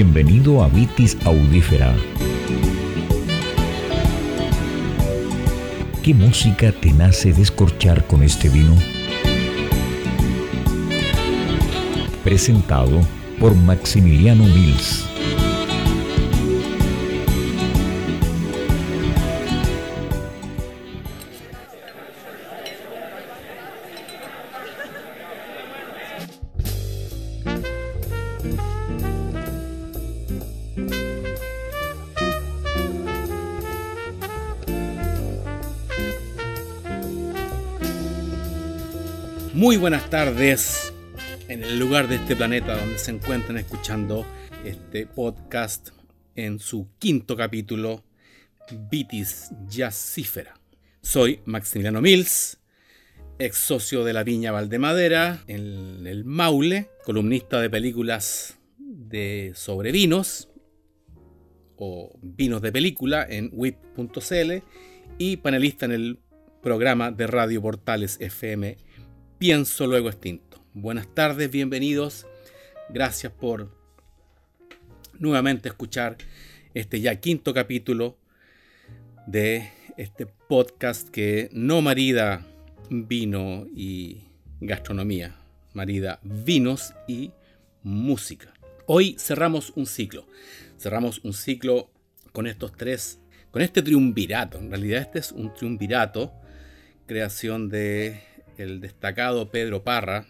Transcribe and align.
Bienvenido 0.00 0.62
a 0.62 0.68
Vitis 0.68 1.18
Audífera. 1.24 1.92
¿Qué 6.04 6.14
música 6.14 6.70
te 6.70 6.92
nace 6.92 7.32
descorchar 7.32 8.06
con 8.06 8.22
este 8.22 8.48
vino? 8.48 8.76
Presentado 12.22 13.00
por 13.40 13.56
Maximiliano 13.56 14.44
Mills. 14.44 15.04
Tardes 40.28 40.92
en 41.48 41.64
el 41.64 41.78
lugar 41.78 42.06
de 42.06 42.16
este 42.16 42.36
planeta 42.36 42.76
donde 42.76 42.98
se 42.98 43.12
encuentran 43.12 43.56
escuchando 43.56 44.26
este 44.62 45.06
podcast 45.06 45.88
en 46.34 46.58
su 46.58 46.86
quinto 46.98 47.34
capítulo, 47.34 48.04
Vitis 48.90 49.50
Jazzífera. 49.70 50.60
Soy 51.00 51.40
Maximiliano 51.46 52.02
Mills, 52.02 52.58
ex 53.38 53.56
socio 53.56 54.04
de 54.04 54.12
la 54.12 54.22
Viña 54.22 54.52
Valdemadera 54.52 55.44
en 55.46 56.06
el 56.06 56.26
Maule, 56.26 56.90
columnista 57.06 57.62
de 57.62 57.70
películas 57.70 58.58
de 58.76 59.52
sobre 59.54 59.92
vinos 59.92 60.50
o 61.76 62.18
vinos 62.20 62.60
de 62.60 62.70
película 62.70 63.26
en 63.26 63.48
wip.cl 63.54 64.62
y 65.16 65.38
panelista 65.38 65.86
en 65.86 65.92
el 65.92 66.18
programa 66.60 67.12
de 67.12 67.26
Radio 67.28 67.62
Portales 67.62 68.18
FM 68.20 68.76
Pienso 69.38 69.86
Luego 69.86 70.08
Extinto. 70.08 70.60
Buenas 70.74 71.06
tardes, 71.14 71.48
bienvenidos. 71.48 72.26
Gracias 72.88 73.32
por 73.32 73.72
nuevamente 75.16 75.68
escuchar 75.68 76.16
este 76.74 77.00
ya 77.00 77.14
quinto 77.20 77.54
capítulo 77.54 78.18
de 79.28 79.70
este 79.96 80.26
podcast 80.26 81.08
que 81.08 81.50
no 81.52 81.82
marida 81.82 82.44
vino 82.90 83.68
y 83.72 84.22
gastronomía, 84.60 85.36
marida 85.72 86.18
vinos 86.24 86.92
y 87.06 87.30
música. 87.84 88.52
Hoy 88.86 89.14
cerramos 89.20 89.72
un 89.76 89.86
ciclo. 89.86 90.26
Cerramos 90.80 91.20
un 91.22 91.32
ciclo 91.32 91.92
con 92.32 92.48
estos 92.48 92.72
tres, 92.76 93.20
con 93.52 93.62
este 93.62 93.82
triunvirato. 93.82 94.58
En 94.58 94.68
realidad 94.68 95.02
este 95.02 95.20
es 95.20 95.30
un 95.30 95.54
triunvirato, 95.54 96.32
creación 97.06 97.68
de 97.68 98.20
el 98.58 98.80
destacado 98.80 99.50
Pedro 99.50 99.82
Parra, 99.84 100.26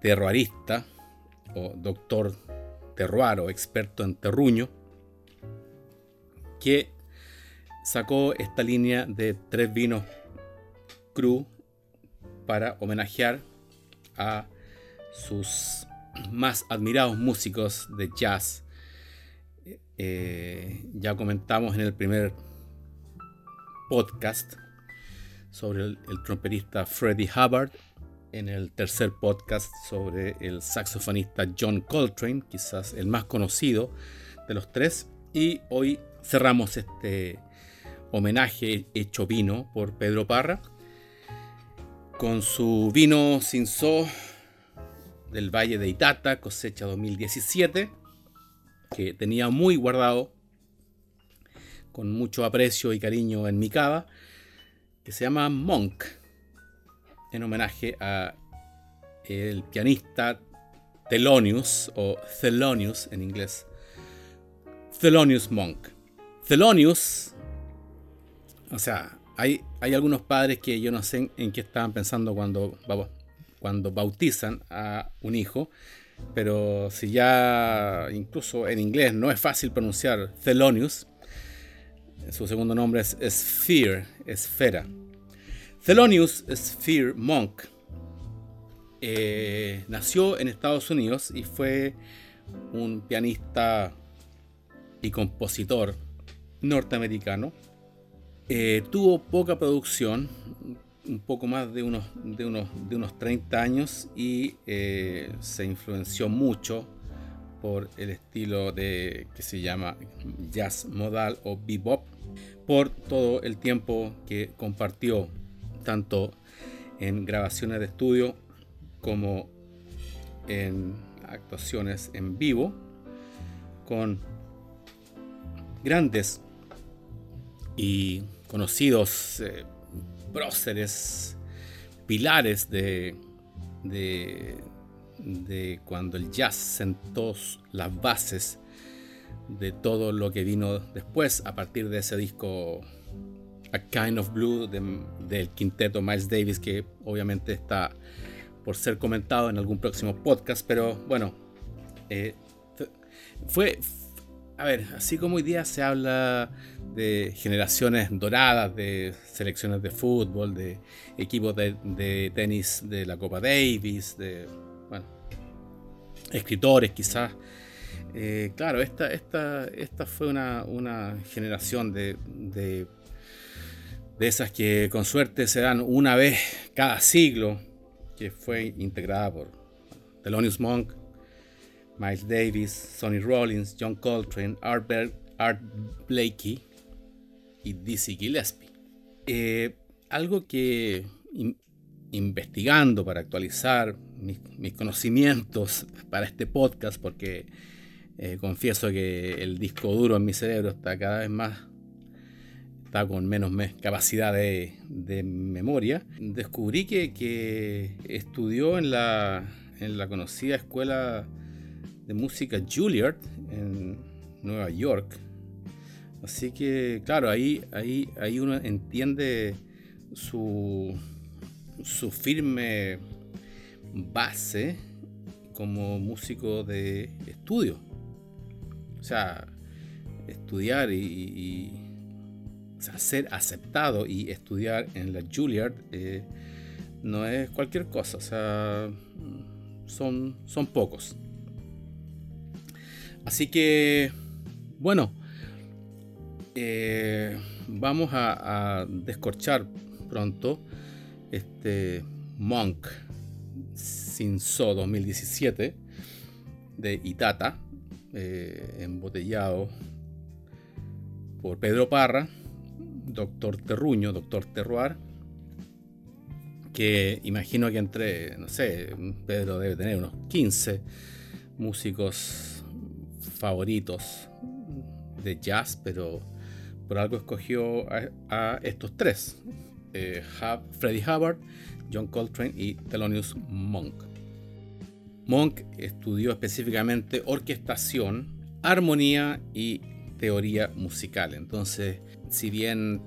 terroarista 0.00 0.84
o 1.54 1.72
doctor 1.76 2.34
terroaro, 2.96 3.48
experto 3.48 4.02
en 4.02 4.14
terruño, 4.14 4.68
que 6.60 6.90
sacó 7.84 8.34
esta 8.34 8.62
línea 8.62 9.06
de 9.06 9.34
tres 9.34 9.72
vinos 9.72 10.02
cru 11.14 11.46
para 12.46 12.76
homenajear 12.80 13.40
a 14.16 14.46
sus 15.12 15.86
más 16.30 16.64
admirados 16.68 17.16
músicos 17.16 17.88
de 17.96 18.10
jazz. 18.16 18.64
Eh, 19.98 20.84
ya 20.94 21.16
comentamos 21.16 21.74
en 21.74 21.80
el 21.82 21.94
primer 21.94 22.32
podcast 23.88 24.54
sobre 25.50 25.84
el, 25.84 25.98
trompetista 26.24 26.86
Freddie 26.86 27.30
Hubbard, 27.34 27.70
en 28.32 28.48
el 28.48 28.70
tercer 28.72 29.12
podcast 29.20 29.72
sobre 29.88 30.36
el 30.40 30.60
saxofonista 30.60 31.46
John 31.58 31.80
Coltrane, 31.80 32.42
quizás 32.48 32.94
el 32.94 33.06
más 33.06 33.24
conocido 33.24 33.90
de 34.48 34.54
los 34.54 34.72
tres, 34.72 35.08
y 35.32 35.60
hoy 35.70 36.00
cerramos 36.22 36.76
este 36.76 37.38
homenaje 38.12 38.86
hecho 38.94 39.26
vino 39.26 39.70
por 39.72 39.96
Pedro 39.96 40.26
Parra 40.26 40.60
con 42.18 42.40
su 42.40 42.90
vino 42.94 43.40
Cinzó 43.42 44.06
del 45.32 45.54
Valle 45.54 45.76
de 45.76 45.88
Itata, 45.88 46.40
cosecha 46.40 46.86
2017, 46.86 47.90
que 48.96 49.12
tenía 49.12 49.50
muy 49.50 49.76
guardado 49.76 50.32
con 51.92 52.12
mucho 52.12 52.44
aprecio 52.44 52.92
y 52.92 53.00
cariño 53.00 53.48
en 53.48 53.58
mi 53.58 53.68
cava 53.68 54.06
que 55.06 55.12
se 55.12 55.24
llama 55.24 55.48
Monk, 55.48 56.02
en 57.30 57.44
homenaje 57.44 57.96
a 58.00 58.34
el 59.24 59.62
pianista 59.62 60.40
Thelonious, 61.08 61.92
o 61.94 62.16
Thelonious 62.40 63.08
en 63.12 63.22
inglés. 63.22 63.68
Thelonious 65.00 65.48
Monk. 65.52 65.90
Thelonious, 66.48 67.36
o 68.72 68.80
sea, 68.80 69.16
hay, 69.36 69.60
hay 69.80 69.94
algunos 69.94 70.22
padres 70.22 70.58
que 70.58 70.80
yo 70.80 70.90
no 70.90 71.04
sé 71.04 71.30
en 71.36 71.52
qué 71.52 71.60
estaban 71.60 71.92
pensando 71.92 72.34
cuando, 72.34 72.76
cuando 73.60 73.92
bautizan 73.92 74.64
a 74.70 75.12
un 75.20 75.36
hijo, 75.36 75.70
pero 76.34 76.90
si 76.90 77.12
ya 77.12 78.08
incluso 78.12 78.66
en 78.66 78.80
inglés 78.80 79.14
no 79.14 79.30
es 79.30 79.38
fácil 79.38 79.70
pronunciar 79.70 80.32
Thelonious, 80.42 81.06
su 82.30 82.46
segundo 82.46 82.74
nombre 82.74 83.00
es 83.00 83.16
Sphere, 83.28 84.06
esfera. 84.26 84.86
Thelonious 85.84 86.44
Sphere 86.52 87.14
Monk 87.14 87.62
eh, 89.00 89.84
nació 89.88 90.38
en 90.38 90.48
Estados 90.48 90.90
Unidos 90.90 91.30
y 91.34 91.44
fue 91.44 91.94
un 92.72 93.02
pianista 93.02 93.92
y 95.02 95.10
compositor 95.10 95.94
norteamericano. 96.60 97.52
Eh, 98.48 98.82
tuvo 98.90 99.22
poca 99.22 99.58
producción, 99.58 100.28
un 101.06 101.20
poco 101.20 101.46
más 101.46 101.72
de 101.72 101.82
unos, 101.82 102.04
de 102.24 102.46
unos, 102.46 102.68
de 102.88 102.96
unos 102.96 103.18
30 103.18 103.62
años 103.62 104.08
y 104.16 104.56
eh, 104.66 105.32
se 105.40 105.64
influenció 105.64 106.28
mucho 106.28 106.86
por 107.62 107.88
el 107.96 108.10
estilo 108.10 108.72
de 108.72 109.28
que 109.34 109.42
se 109.42 109.60
llama 109.60 109.96
jazz 110.50 110.86
modal 110.86 111.38
o 111.44 111.56
bebop 111.56 112.15
por 112.66 112.90
todo 112.90 113.42
el 113.42 113.56
tiempo 113.56 114.12
que 114.26 114.50
compartió 114.56 115.28
tanto 115.84 116.32
en 116.98 117.24
grabaciones 117.24 117.78
de 117.78 117.86
estudio 117.86 118.34
como 119.00 119.48
en 120.48 120.94
actuaciones 121.28 122.10
en 122.12 122.38
vivo 122.38 122.72
con 123.86 124.18
grandes 125.84 126.40
y 127.76 128.22
conocidos 128.48 129.40
eh, 129.40 129.64
próceres, 130.32 131.36
pilares 132.06 132.68
de, 132.70 133.14
de, 133.84 134.56
de 135.18 135.80
cuando 135.84 136.16
el 136.16 136.30
jazz 136.30 136.54
sentó 136.54 137.34
las 137.72 137.94
bases 138.00 138.58
de 139.48 139.72
todo 139.72 140.12
lo 140.12 140.32
que 140.32 140.44
vino 140.44 140.78
después 140.78 141.42
a 141.44 141.54
partir 141.54 141.88
de 141.88 141.98
ese 141.98 142.16
disco 142.16 142.80
A 143.72 143.78
Kind 143.78 144.18
of 144.18 144.32
Blue 144.32 144.66
del 144.66 145.50
quinteto 145.50 146.02
Miles 146.02 146.28
Davis 146.28 146.58
que 146.58 146.84
obviamente 147.04 147.52
está 147.52 147.94
por 148.64 148.76
ser 148.76 148.98
comentado 148.98 149.48
en 149.48 149.58
algún 149.58 149.78
próximo 149.78 150.16
podcast 150.16 150.66
pero 150.66 150.96
bueno 151.08 151.34
eh, 152.10 152.34
fue 153.48 153.78
a 154.58 154.64
ver 154.64 154.86
así 154.96 155.18
como 155.18 155.36
hoy 155.36 155.42
día 155.42 155.64
se 155.64 155.82
habla 155.82 156.50
de 156.94 157.32
generaciones 157.36 158.08
doradas 158.10 158.74
de 158.74 159.14
selecciones 159.26 159.82
de 159.82 159.90
fútbol 159.90 160.54
de 160.54 160.80
equipos 161.18 161.54
de, 161.54 161.76
de 161.84 162.32
tenis 162.34 162.82
de 162.84 163.06
la 163.06 163.16
Copa 163.16 163.40
Davis 163.40 164.16
de 164.18 164.48
bueno 164.88 165.06
escritores 166.32 166.90
quizás 166.90 167.32
eh, 168.18 168.52
claro, 168.56 168.80
esta, 168.80 169.12
esta, 169.12 169.66
esta 169.66 170.06
fue 170.06 170.28
una, 170.28 171.18
generación 171.30 171.92
de, 171.92 172.16
de, 172.26 172.86
esas 174.18 174.50
que 174.50 174.88
con 174.90 175.04
suerte 175.04 175.46
se 175.46 175.60
dan 175.60 175.82
una 175.82 176.16
vez 176.16 176.38
cada 176.74 176.98
siglo, 177.00 177.60
que 178.16 178.30
fue 178.30 178.72
integrada 178.78 179.34
por 179.34 179.52
Thelonious 180.24 180.58
Monk, 180.58 180.94
Miles 181.98 182.26
Davis, 182.26 182.70
Sonny 182.72 183.18
Rollins, 183.18 183.76
John 183.78 183.94
Coltrane, 183.94 184.56
Art, 184.62 184.90
Art 185.36 185.60
Blakey 186.08 186.62
y 187.64 187.74
Dizzy 187.74 188.16
Gillespie. 188.16 188.70
Eh, 189.26 189.76
algo 190.08 190.46
que 190.46 191.04
investigando 192.12 193.04
para 193.04 193.20
actualizar 193.20 193.94
mis, 194.18 194.38
mis, 194.56 194.72
conocimientos 194.72 195.86
para 196.08 196.24
este 196.24 196.46
podcast, 196.46 196.98
porque 196.98 197.44
Eh, 198.18 198.38
confieso 198.40 198.88
que 198.90 199.42
el 199.42 199.58
disco 199.58 199.92
duro 199.92 200.16
en 200.16 200.24
mi 200.24 200.32
cerebro 200.32 200.70
está 200.70 200.98
cada 200.98 201.20
vez 201.20 201.30
más, 201.30 201.58
está 202.84 203.06
con 203.06 203.26
menos 203.26 203.52
capacidad 203.82 204.32
de, 204.32 204.72
memoria. 205.22 206.02
Descubrí 206.18 206.86
que, 206.86 207.12
que 207.12 207.94
estudió 208.08 208.78
en 208.78 208.90
la, 208.90 209.44
en 209.80 209.98
la 209.98 210.08
conocida 210.08 210.56
escuela 210.56 211.26
de 212.06 212.14
música 212.14 212.60
Juilliard 212.66 213.16
en 213.50 213.98
Nueva 214.42 214.70
York. 214.70 215.18
Así 216.22 216.52
que, 216.52 217.02
claro, 217.04 217.28
ahí, 217.28 217.62
ahí, 217.72 218.08
ahí 218.18 218.40
uno 218.40 218.54
entiende 218.54 219.54
su, 220.14 220.98
su 221.84 222.10
firme 222.10 222.98
base 223.92 224.76
como 225.54 225.98
músico 225.98 226.64
de 226.64 227.10
estudio. 227.26 227.85
O 229.06 229.08
sea, 229.08 229.46
estudiar 230.26 230.90
y, 230.90 231.70
ser 232.96 233.28
aceptado 233.30 234.04
y 234.04 234.32
estudiar 234.32 234.88
en 234.94 235.12
la 235.12 235.22
Juilliard 235.32 235.74
eh, 235.92 236.24
no 237.04 237.24
es 237.24 237.48
cualquier 237.50 237.86
cosa. 237.86 238.16
O 238.16 238.20
sea, 238.20 238.90
son, 239.86 240.34
son 240.44 240.66
pocos. 240.66 241.14
Así 243.24 243.46
que, 243.46 244.10
bueno, 244.80 245.12
eh, 246.56 247.38
vamos 247.68 248.10
a, 248.12 248.86
descorchar 248.88 249.68
pronto 250.10 250.58
este 251.30 252.02
Monk 252.38 252.88
Sinso 253.72 254.74
2017 254.74 255.76
de 256.76 257.00
Itata, 257.04 257.60
eh, 258.18 258.78
embotellado 258.80 259.68
por 261.42 261.58
Pedro 261.58 261.90
Parra, 261.90 262.28
Doctor 263.06 263.58
Terruño, 263.58 264.14
Doctor 264.14 264.46
Terroir, 264.46 264.96
que 266.72 267.20
imagino 267.24 267.70
que 267.70 267.76
entre, 267.76 268.38
no 268.38 268.48
sé, 268.48 268.96
Pedro 269.26 269.58
debe 269.58 269.76
tener 269.76 269.98
unos 269.98 270.14
15 270.30 270.80
músicos 271.58 272.64
favoritos 273.38 274.30
de 275.22 275.38
jazz, 275.38 275.78
pero 275.84 276.22
por 276.88 276.96
algo 276.96 277.18
escogió 277.18 277.84
a, 278.30 278.60
estos 278.62 278.96
tres: 278.96 279.42
eh, 279.92 280.22
Freddie 280.78 281.02
Hubbard, 281.02 281.36
John 281.92 282.06
Coltrane 282.06 282.54
y 282.56 282.76
Thelonious 282.76 283.36
Monk. 283.36 284.15
Monk 285.26 285.62
estudió 285.78 286.30
específicamente 286.30 287.22
orquestación, 287.26 288.28
armonía 288.62 289.40
y 289.52 289.80
teoría 290.18 290.70
musical. 290.74 291.34
Entonces, 291.34 292.00
si 292.30 292.50
bien 292.50 293.02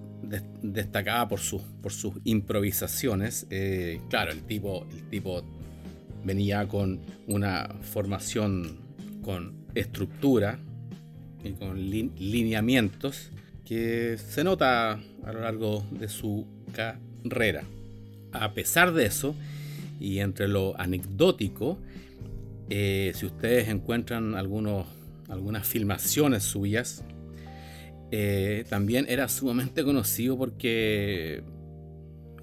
destacaba 0.61 1.29
por, 1.29 1.39
sus 1.39 2.13
improvisaciones, 2.25 3.47
eh, 3.49 4.01
claro, 4.09 4.31
el 4.31 4.43
tipo, 4.43 4.85
el 4.91 5.03
tipo 5.09 5.43
venía 6.23 6.67
con 6.67 6.99
una 7.27 7.69
formación 7.81 8.79
con 9.21 9.65
estructura 9.75 10.59
y 11.43 11.51
con 11.51 11.89
lineamientos 11.89 13.31
que 13.65 14.17
se 14.17 14.43
nota 14.43 14.99
a 15.23 15.33
lo 15.33 15.41
largo 15.41 15.85
de 15.91 16.09
su 16.09 16.45
carrera. 16.73 17.63
A 18.31 18.53
pesar 18.53 18.93
de 18.93 19.05
eso, 19.05 19.35
y 19.99 20.19
entre 20.19 20.47
lo 20.47 20.79
anecdótico, 20.79 21.77
eh, 22.69 23.11
si 23.15 23.25
ustedes 23.25 23.67
encuentran 23.69 24.35
algunos, 24.35 24.87
algunas 25.27 25.67
filmaciones 25.67 26.43
suyas, 26.43 27.03
eh, 28.11 28.65
también 28.69 29.05
era 29.07 29.27
sumamente 29.27 29.83
conocido 29.83 30.37
porque 30.37 31.43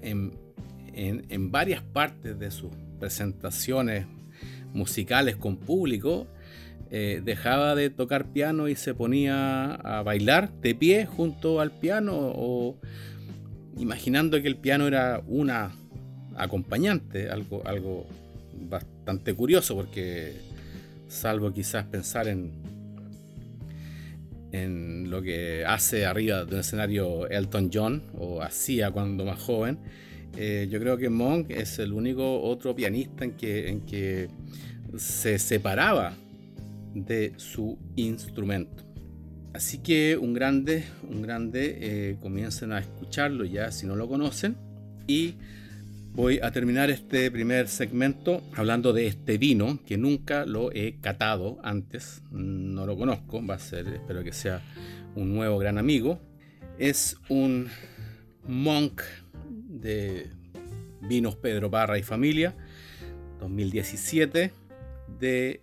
en, 0.01 0.31
en 0.93 1.51
varias 1.51 1.81
partes 1.81 2.39
de 2.39 2.49
sus 2.51 2.71
presentaciones 2.99 4.05
musicales 4.73 5.35
con 5.35 5.57
público, 5.57 6.27
eh, 6.89 7.21
dejaba 7.23 7.75
de 7.75 7.89
tocar 7.89 8.31
piano 8.31 8.69
y 8.69 8.75
se 8.75 8.93
ponía 8.93 9.73
a 9.73 10.03
bailar 10.03 10.53
de 10.61 10.73
pie 10.73 11.05
junto 11.05 11.59
al 11.59 11.71
piano 11.71 12.13
o 12.15 12.77
imaginando 13.77 14.41
que 14.41 14.47
el 14.47 14.55
piano 14.55 14.87
era 14.87 15.21
una 15.27 15.75
acompañante, 16.37 17.29
algo, 17.29 17.61
algo 17.65 18.05
bastante 18.69 18.96
curioso 19.35 19.75
porque 19.75 20.33
salvo 21.07 21.51
quizás 21.51 21.85
pensar 21.85 22.27
en, 22.27 22.51
en 24.51 25.09
lo 25.09 25.21
que 25.21 25.65
hace 25.65 26.05
arriba 26.05 26.45
de 26.45 26.55
un 26.55 26.59
escenario 26.59 27.27
Elton 27.27 27.69
John 27.73 28.03
o 28.17 28.41
hacía 28.41 28.91
cuando 28.91 29.25
más 29.25 29.39
joven, 29.39 29.79
eh, 30.35 30.67
yo 30.69 30.79
creo 30.79 30.97
que 30.97 31.09
Monk 31.09 31.49
es 31.49 31.79
el 31.79 31.93
único 31.93 32.41
otro 32.41 32.75
pianista 32.75 33.25
en 33.25 33.31
que, 33.31 33.69
en 33.69 33.81
que 33.81 34.27
se 34.97 35.39
separaba 35.39 36.13
de 36.93 37.33
su 37.37 37.77
instrumento. 37.95 38.83
Así 39.53 39.79
que 39.79 40.17
un 40.17 40.33
grande, 40.33 40.83
un 41.09 41.21
grande, 41.21 41.77
eh, 41.81 42.17
comiencen 42.21 42.71
a 42.71 42.79
escucharlo 42.79 43.43
ya 43.45 43.71
si 43.71 43.87
no 43.87 43.95
lo 43.95 44.07
conocen. 44.07 44.55
Y 45.07 45.35
voy 46.17 46.39
a 46.41 46.49
terminar 46.49 46.89
este 46.89 47.29
primer 47.29 47.67
segmento 47.67 48.41
hablando 48.55 48.91
de 48.91 49.05
este 49.05 49.37
vino 49.37 49.77
que 49.85 49.99
nunca 49.99 50.47
lo 50.47 50.71
he 50.71 50.95
catado 50.99 51.59
antes, 51.61 52.23
no 52.31 52.87
lo 52.87 52.97
conozco, 52.97 53.45
va 53.45 53.53
a 53.53 53.59
ser, 53.59 53.87
espero 53.87 54.23
que 54.23 54.33
sea 54.33 54.63
un 55.13 55.35
nuevo 55.35 55.59
gran 55.59 55.77
amigo. 55.77 56.19
Es 56.79 57.17
un 57.29 57.69
Monk 58.47 59.03
de 59.47 60.31
Vinos 61.01 61.35
Pedro 61.35 61.69
Parra 61.69 61.99
y 61.99 62.03
Familia 62.03 62.55
2017 63.39 64.51
de 65.19 65.61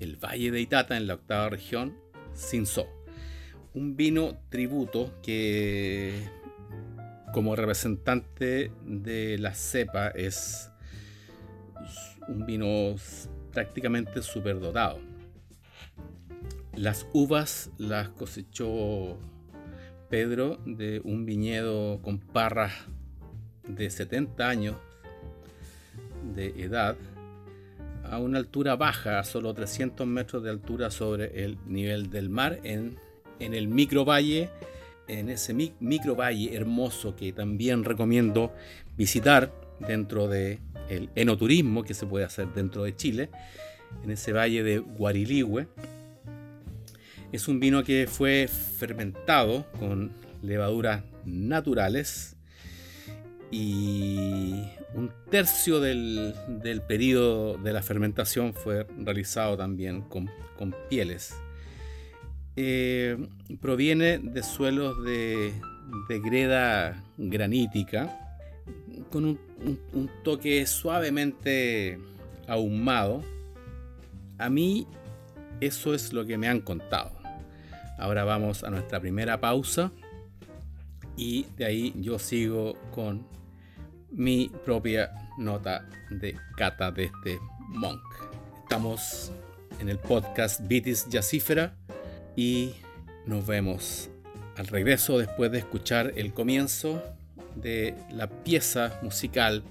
el 0.00 0.16
Valle 0.16 0.50
de 0.52 0.60
Itata 0.62 0.96
en 0.96 1.06
la 1.06 1.14
octava 1.14 1.50
región, 1.50 1.94
Sinso. 2.32 2.86
Un 3.74 3.94
vino 3.94 4.38
tributo 4.48 5.12
que 5.22 6.14
como 7.32 7.56
representante 7.56 8.70
de 8.84 9.38
la 9.38 9.54
cepa 9.54 10.08
es 10.08 10.70
un 12.28 12.46
vino 12.46 12.94
prácticamente 13.52 14.22
superdotado. 14.22 15.00
Las 16.74 17.06
uvas 17.12 17.70
las 17.78 18.08
cosechó 18.10 19.18
Pedro 20.08 20.58
de 20.66 21.00
un 21.04 21.24
viñedo 21.24 22.00
con 22.02 22.18
parras 22.18 22.72
de 23.66 23.88
70 23.88 24.48
años 24.48 24.76
de 26.34 26.48
edad 26.62 26.96
a 28.04 28.18
una 28.18 28.38
altura 28.38 28.76
baja, 28.76 29.18
a 29.18 29.24
solo 29.24 29.54
300 29.54 30.06
metros 30.06 30.42
de 30.42 30.50
altura 30.50 30.90
sobre 30.90 31.44
el 31.44 31.56
nivel 31.66 32.10
del 32.10 32.28
mar, 32.28 32.60
en, 32.62 32.98
en 33.38 33.54
el 33.54 33.68
microvalle, 33.68 34.50
en 35.18 35.28
ese 35.28 35.54
microvalle 35.80 36.54
hermoso 36.54 37.14
que 37.14 37.32
también 37.32 37.84
recomiendo 37.84 38.52
visitar 38.96 39.52
dentro 39.86 40.28
del 40.28 40.58
el 40.88 41.10
enoturismo 41.14 41.82
que 41.82 41.94
se 41.94 42.06
puede 42.06 42.24
hacer 42.24 42.48
dentro 42.54 42.84
de 42.84 42.94
Chile, 42.96 43.30
en 44.02 44.10
ese 44.10 44.32
valle 44.32 44.62
de 44.62 44.78
Guariligüe. 44.78 45.68
Es 47.30 47.48
un 47.48 47.60
vino 47.60 47.82
que 47.82 48.06
fue 48.06 48.48
fermentado 48.48 49.66
con 49.78 50.12
levaduras 50.42 51.02
naturales 51.24 52.36
y 53.50 54.64
un 54.94 55.10
tercio 55.30 55.80
del, 55.80 56.34
periodo 56.88 57.56
de 57.58 57.72
la 57.72 57.82
fermentación 57.82 58.54
fue 58.54 58.86
realizado 58.98 59.56
también 59.56 60.02
con, 60.02 60.30
pieles. 60.88 61.34
Eh, 62.56 63.16
proviene 63.62 64.18
de 64.18 64.42
suelos 64.42 65.02
de, 65.04 65.54
greda 66.22 67.02
granítica 67.16 68.36
con 69.10 69.24
un, 69.24 70.10
toque 70.22 70.66
suavemente 70.66 71.98
ahumado. 72.46 73.22
A 74.38 74.50
mí 74.50 74.86
eso 75.60 75.94
es 75.94 76.12
lo 76.12 76.26
que 76.26 76.36
me 76.36 76.48
han 76.48 76.60
contado. 76.60 77.12
Ahora 77.98 78.24
vamos 78.24 78.64
a 78.64 78.70
nuestra 78.70 79.00
primera 79.00 79.40
pausa 79.40 79.90
y 81.16 81.46
de 81.56 81.64
ahí 81.64 81.94
yo 81.96 82.18
sigo 82.18 82.74
con 82.90 83.26
mi 84.10 84.50
propia 84.64 85.10
nota 85.38 85.88
de 86.10 86.36
cata 86.56 86.90
de 86.90 87.04
este 87.04 87.38
monk. 87.68 88.02
Estamos 88.62 89.32
en 89.78 89.88
el 89.88 89.98
podcast 89.98 90.66
Vitis 90.66 91.06
Jacífera 91.10 91.74
y 92.36 92.74
nos 93.26 93.46
vemos 93.46 94.10
al 94.56 94.66
regreso 94.66 95.18
después 95.18 95.50
de 95.50 95.58
escuchar 95.58 96.12
el 96.16 96.32
comienzo 96.32 97.02
de 97.56 97.94
la 98.10 98.28
pieza 98.28 98.98
musical 99.02 99.62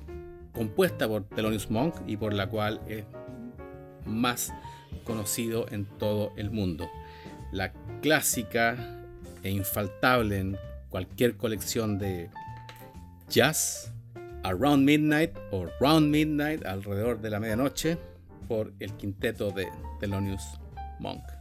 compuesta 0.53 1.07
por 1.07 1.23
Thelonious 1.23 1.69
Monk 1.69 1.95
y 2.07 2.17
por 2.17 2.33
la 2.33 2.47
cual 2.47 2.81
es 2.87 3.05
más 4.05 4.53
conocido 5.03 5.65
en 5.71 5.85
todo 5.85 6.33
el 6.35 6.51
mundo. 6.51 6.89
La 7.51 7.71
clásica 8.01 8.75
e 9.43 9.49
infaltable 9.49 10.39
en 10.39 10.57
cualquier 10.89 11.37
colección 11.37 11.97
de 11.97 12.29
jazz, 13.29 13.91
Around 14.43 14.83
Midnight 14.83 15.31
o 15.51 15.67
Round 15.79 16.09
Midnight, 16.09 16.65
alrededor 16.65 17.21
de 17.21 17.29
la 17.29 17.39
medianoche, 17.39 17.97
por 18.47 18.73
el 18.79 18.93
quinteto 18.93 19.51
de 19.51 19.69
Thelonious 19.99 20.59
Monk. 20.99 21.40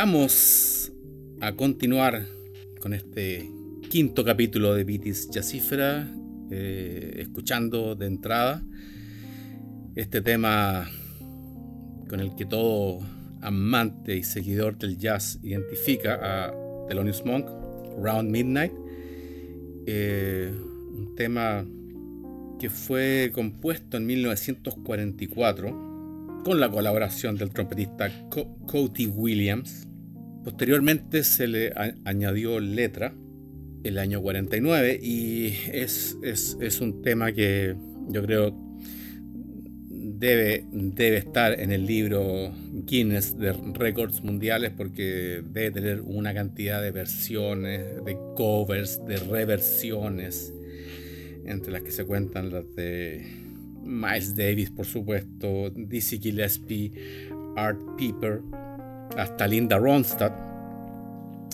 Regresamos 0.00 0.90
a 1.42 1.52
continuar 1.52 2.24
con 2.80 2.94
este 2.94 3.50
quinto 3.90 4.24
capítulo 4.24 4.72
de 4.72 4.82
Vitis 4.82 5.28
Jazzífera, 5.28 6.10
eh, 6.50 7.16
escuchando 7.18 7.94
de 7.96 8.06
entrada 8.06 8.62
este 9.96 10.22
tema 10.22 10.88
con 12.08 12.20
el 12.20 12.34
que 12.34 12.46
todo 12.46 13.00
amante 13.42 14.16
y 14.16 14.22
seguidor 14.22 14.78
del 14.78 14.96
jazz 14.96 15.38
identifica 15.42 16.46
a 16.46 16.54
Thelonious 16.88 17.22
Monk, 17.26 17.50
Round 18.02 18.30
Midnight, 18.30 18.72
eh, 19.84 20.50
un 20.94 21.14
tema 21.14 21.62
que 22.58 22.70
fue 22.70 23.30
compuesto 23.34 23.98
en 23.98 24.06
1944 24.06 25.90
con 26.42 26.58
la 26.58 26.70
colaboración 26.70 27.36
del 27.36 27.50
trompetista 27.50 28.10
Cody 28.66 29.06
Williams. 29.06 29.88
Posteriormente 30.44 31.22
se 31.22 31.46
le 31.46 31.72
añadió 32.04 32.60
letra 32.60 33.14
el 33.84 33.98
año 33.98 34.22
49 34.22 34.98
y 35.02 35.54
es, 35.72 36.16
es, 36.22 36.80
un 36.80 37.02
tema 37.02 37.32
que 37.32 37.76
yo 38.08 38.22
creo 38.22 38.54
debe, 39.88 40.64
debe 40.70 41.16
estar 41.18 41.58
en 41.58 41.72
el 41.72 41.86
libro 41.86 42.52
Guinness 42.72 43.38
de 43.38 43.52
récords 43.52 44.22
mundiales 44.22 44.70
porque 44.76 45.42
debe 45.44 45.70
tener 45.70 46.00
una 46.02 46.34
cantidad 46.34 46.82
de 46.82 46.90
versiones, 46.90 48.04
de 48.04 48.16
covers, 48.34 49.04
de 49.06 49.16
reversiones, 49.16 50.54
entre 51.44 51.72
las 51.72 51.82
que 51.82 51.90
se 51.90 52.04
cuentan 52.04 52.50
las 52.50 52.74
de 52.74 53.26
Miles 53.82 54.36
Davis, 54.36 54.70
por 54.70 54.86
supuesto, 54.86 55.70
Dizzy 55.70 56.18
Gillespie, 56.18 56.92
Art 57.56 57.80
Pepper, 57.98 58.42
hasta 59.16 59.46
Linda 59.46 59.78
Ronstadt, 59.78 60.32